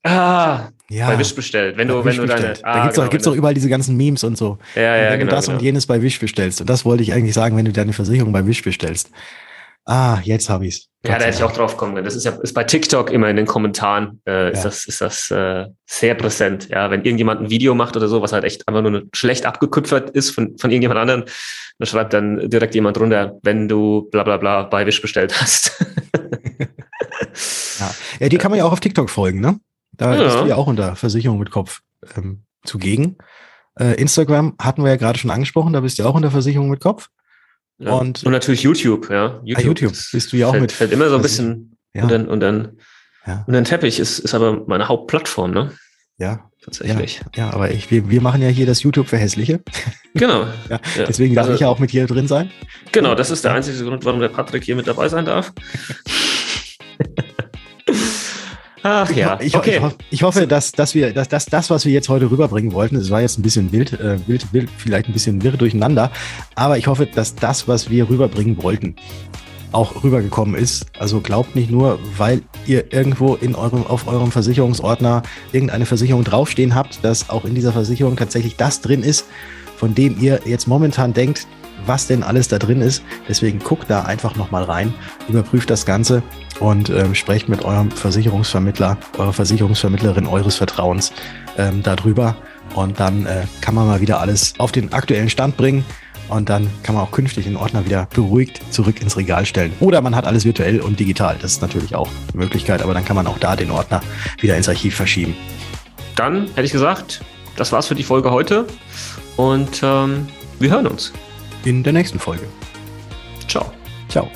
Ah, 0.04 0.68
ja. 0.92 1.08
bei 1.08 1.18
Wish 1.18 1.34
bestellt. 1.34 1.76
Wenn 1.76 1.88
du, 1.88 2.04
wenn 2.04 2.16
du 2.16 2.26
deine. 2.26 2.54
Ah, 2.62 2.74
da 2.74 2.82
gibt's 2.82 2.94
genau, 2.94 3.06
auch, 3.06 3.10
gibt's 3.10 3.26
auch 3.26 3.34
überall 3.34 3.54
diese 3.54 3.68
ganzen 3.68 3.96
Memes 3.96 4.24
und 4.24 4.36
so. 4.36 4.58
Ja, 4.74 4.96
ja, 4.96 5.10
wenn 5.10 5.20
genau, 5.20 5.30
du 5.30 5.36
das 5.36 5.46
genau. 5.46 5.58
und 5.58 5.64
jenes 5.64 5.86
bei 5.86 6.02
Wish 6.02 6.20
bestellst. 6.20 6.60
Und 6.60 6.70
das 6.70 6.84
wollte 6.84 7.02
ich 7.02 7.12
eigentlich 7.12 7.34
sagen, 7.34 7.56
wenn 7.56 7.64
du 7.64 7.72
deine 7.72 7.92
Versicherung 7.92 8.32
bei 8.32 8.46
Wish 8.46 8.62
bestellst. 8.62 9.10
Ah, 9.84 10.20
jetzt 10.22 10.48
habe 10.48 10.66
ich's. 10.66 10.88
Ja, 11.04 11.18
da 11.18 11.24
hätte 11.24 11.38
ich 11.38 11.42
auch 11.42 11.52
drauf 11.52 11.76
kommen 11.76 11.94
können. 11.94 12.04
Das 12.04 12.14
ist 12.14 12.24
ja 12.24 12.30
ist 12.40 12.52
bei 12.52 12.62
TikTok 12.62 13.10
immer 13.10 13.28
in 13.28 13.34
den 13.34 13.46
Kommentaren 13.46 14.20
äh, 14.28 14.52
ist 14.52 14.58
ja. 14.58 14.64
das 14.64 14.86
ist 14.86 15.00
das 15.00 15.30
äh, 15.32 15.66
sehr 15.86 16.14
präsent. 16.14 16.68
Ja, 16.68 16.90
wenn 16.92 17.02
irgendjemand 17.02 17.40
ein 17.40 17.50
Video 17.50 17.74
macht 17.74 17.96
oder 17.96 18.06
so, 18.06 18.22
was 18.22 18.32
halt 18.32 18.44
echt 18.44 18.68
einfach 18.68 18.82
nur 18.82 19.02
schlecht 19.12 19.44
abgekupfert 19.44 20.10
ist 20.10 20.30
von 20.30 20.56
von 20.58 20.70
irgendjemand 20.70 21.00
anderen, 21.00 21.24
dann 21.78 21.86
schreibt 21.88 22.12
dann 22.12 22.48
direkt 22.48 22.76
jemand 22.76 22.96
drunter, 22.96 23.40
wenn 23.42 23.68
du 23.68 24.08
bla 24.12 24.22
bla 24.22 24.36
bla 24.36 24.62
bei 24.62 24.86
Wish 24.86 25.02
bestellt 25.02 25.40
hast. 25.40 25.84
ja. 27.80 27.90
ja, 28.20 28.28
die 28.28 28.38
kann 28.38 28.52
man 28.52 28.58
ja 28.58 28.64
auch 28.64 28.72
auf 28.72 28.80
TikTok 28.80 29.10
folgen, 29.10 29.40
ne? 29.40 29.58
Da 30.02 30.16
ja. 30.16 30.24
bist 30.24 30.38
du 30.40 30.46
ja 30.46 30.56
auch 30.56 30.66
unter 30.66 30.96
Versicherung 30.96 31.38
mit 31.38 31.50
Kopf 31.50 31.82
ähm, 32.16 32.42
zugegen. 32.64 33.18
Äh, 33.78 33.94
Instagram 34.00 34.56
hatten 34.60 34.82
wir 34.82 34.90
ja 34.90 34.96
gerade 34.96 35.18
schon 35.18 35.30
angesprochen, 35.30 35.72
da 35.72 35.80
bist 35.80 35.98
du 35.98 36.02
ja 36.02 36.08
auch 36.08 36.14
unter 36.14 36.30
Versicherung 36.30 36.68
mit 36.68 36.80
Kopf. 36.80 37.08
Ja. 37.78 37.92
Und, 37.92 38.24
und 38.24 38.32
natürlich 38.32 38.62
YouTube, 38.62 39.10
ja. 39.10 39.40
YouTube, 39.44 39.58
ah, 39.58 39.66
YouTube 39.66 39.92
bist 40.12 40.32
du 40.32 40.36
ja 40.36 40.48
auch 40.48 40.50
fällt, 40.50 40.62
mit. 40.62 40.72
Fällt 40.72 40.92
immer 40.92 41.08
so 41.08 41.16
ein 41.16 41.22
bisschen 41.22 41.78
ja. 41.94 42.02
und 42.02 42.10
dann, 42.10 42.28
und 42.28 42.40
dann, 42.40 42.78
ja. 43.26 43.44
und 43.46 43.54
dann 43.54 43.64
Teppich 43.64 43.98
ist, 44.00 44.18
ist 44.18 44.34
aber 44.34 44.64
meine 44.66 44.88
Hauptplattform, 44.88 45.52
ne? 45.52 45.72
Ja. 46.18 46.50
Tatsächlich. 46.64 47.20
Ja, 47.34 47.46
ja 47.46 47.52
aber 47.52 47.72
ich, 47.72 47.90
wir, 47.90 48.08
wir 48.08 48.20
machen 48.20 48.40
ja 48.40 48.48
hier 48.48 48.66
das 48.66 48.82
YouTube 48.82 49.08
für 49.08 49.18
Hässliche. 49.18 49.60
Genau. 50.14 50.42
ja, 50.68 50.78
deswegen 51.08 51.34
darf 51.34 51.44
also, 51.44 51.54
ich 51.54 51.60
ja 51.60 51.68
auch 51.68 51.78
mit 51.78 51.90
hier 51.90 52.06
drin 52.06 52.28
sein. 52.28 52.50
Genau, 52.92 53.14
das 53.14 53.30
ist 53.30 53.46
der 53.46 53.54
einzige 53.54 53.82
Grund, 53.82 54.04
warum 54.04 54.20
der 54.20 54.28
Patrick 54.28 54.62
hier 54.62 54.76
mit 54.76 54.86
dabei 54.86 55.08
sein 55.08 55.24
darf. 55.24 55.54
Ach 58.82 59.10
ja, 59.12 59.38
ich, 59.40 59.56
okay. 59.56 59.80
ich, 59.86 60.06
ich, 60.10 60.22
hoffe, 60.22 60.46
dass, 60.46 60.72
dass 60.72 60.94
wir, 60.94 61.12
dass, 61.12 61.28
dass 61.28 61.46
das, 61.46 61.70
was 61.70 61.84
wir 61.84 61.92
jetzt 61.92 62.08
heute 62.08 62.30
rüberbringen 62.30 62.72
wollten, 62.72 62.96
es 62.96 63.10
war 63.10 63.20
jetzt 63.20 63.38
ein 63.38 63.42
bisschen 63.42 63.70
wild, 63.70 63.92
äh, 63.92 64.18
wild, 64.26 64.52
wild, 64.52 64.68
vielleicht 64.76 65.08
ein 65.08 65.12
bisschen 65.12 65.42
wirr 65.42 65.52
durcheinander, 65.52 66.10
aber 66.56 66.78
ich 66.78 66.88
hoffe, 66.88 67.06
dass 67.06 67.36
das, 67.36 67.68
was 67.68 67.90
wir 67.90 68.08
rüberbringen 68.08 68.60
wollten, 68.62 68.96
auch 69.70 70.02
rübergekommen 70.02 70.54
ist. 70.54 70.86
Also 70.98 71.20
glaubt 71.20 71.54
nicht 71.54 71.70
nur, 71.70 71.98
weil 72.16 72.42
ihr 72.66 72.92
irgendwo 72.92 73.34
in 73.36 73.54
eurem, 73.54 73.86
auf 73.86 74.06
eurem 74.08 74.32
Versicherungsordner 74.32 75.22
irgendeine 75.52 75.86
Versicherung 75.86 76.24
draufstehen 76.24 76.74
habt, 76.74 77.04
dass 77.04 77.30
auch 77.30 77.44
in 77.44 77.54
dieser 77.54 77.72
Versicherung 77.72 78.16
tatsächlich 78.16 78.56
das 78.56 78.80
drin 78.80 79.02
ist, 79.02 79.26
von 79.76 79.94
dem 79.94 80.20
ihr 80.20 80.40
jetzt 80.44 80.66
momentan 80.66 81.12
denkt, 81.12 81.46
was 81.86 82.06
denn 82.06 82.22
alles 82.22 82.48
da 82.48 82.58
drin 82.58 82.80
ist. 82.80 83.02
Deswegen 83.28 83.58
guckt 83.58 83.90
da 83.90 84.02
einfach 84.02 84.36
nochmal 84.36 84.64
rein, 84.64 84.94
überprüft 85.28 85.70
das 85.70 85.86
Ganze 85.86 86.22
und 86.60 86.90
ähm, 86.90 87.14
sprecht 87.14 87.48
mit 87.48 87.64
eurem 87.64 87.90
Versicherungsvermittler, 87.90 88.98
eurer 89.18 89.32
Versicherungsvermittlerin 89.32 90.26
eures 90.26 90.56
Vertrauens 90.56 91.12
ähm, 91.58 91.82
darüber. 91.82 92.36
Und 92.74 93.00
dann 93.00 93.26
äh, 93.26 93.44
kann 93.60 93.74
man 93.74 93.86
mal 93.86 94.00
wieder 94.00 94.20
alles 94.20 94.54
auf 94.58 94.72
den 94.72 94.92
aktuellen 94.92 95.28
Stand 95.28 95.56
bringen. 95.56 95.84
Und 96.28 96.48
dann 96.48 96.70
kann 96.82 96.94
man 96.94 97.04
auch 97.04 97.10
künftig 97.10 97.44
den 97.44 97.56
Ordner 97.56 97.84
wieder 97.84 98.08
beruhigt 98.14 98.62
zurück 98.70 99.02
ins 99.02 99.16
Regal 99.16 99.44
stellen. 99.44 99.72
Oder 99.80 100.00
man 100.00 100.16
hat 100.16 100.24
alles 100.24 100.44
virtuell 100.44 100.80
und 100.80 100.98
digital. 100.98 101.36
Das 101.42 101.52
ist 101.52 101.62
natürlich 101.62 101.94
auch 101.94 102.08
eine 102.32 102.44
Möglichkeit, 102.44 102.80
aber 102.80 102.94
dann 102.94 103.04
kann 103.04 103.16
man 103.16 103.26
auch 103.26 103.38
da 103.38 103.54
den 103.54 103.70
Ordner 103.70 104.00
wieder 104.40 104.56
ins 104.56 104.68
Archiv 104.68 104.94
verschieben. 104.94 105.36
Dann 106.16 106.46
hätte 106.54 106.62
ich 106.62 106.72
gesagt, 106.72 107.22
das 107.56 107.72
war's 107.72 107.86
für 107.86 107.94
die 107.94 108.02
Folge 108.02 108.30
heute. 108.30 108.66
Und 109.36 109.82
ähm, 109.82 110.28
wir 110.58 110.70
hören 110.70 110.86
uns 110.86 111.12
in 111.64 111.82
der 111.82 111.92
nächsten 111.92 112.18
Folge. 112.18 112.46
Ciao. 113.48 113.72
Ciao. 114.08 114.30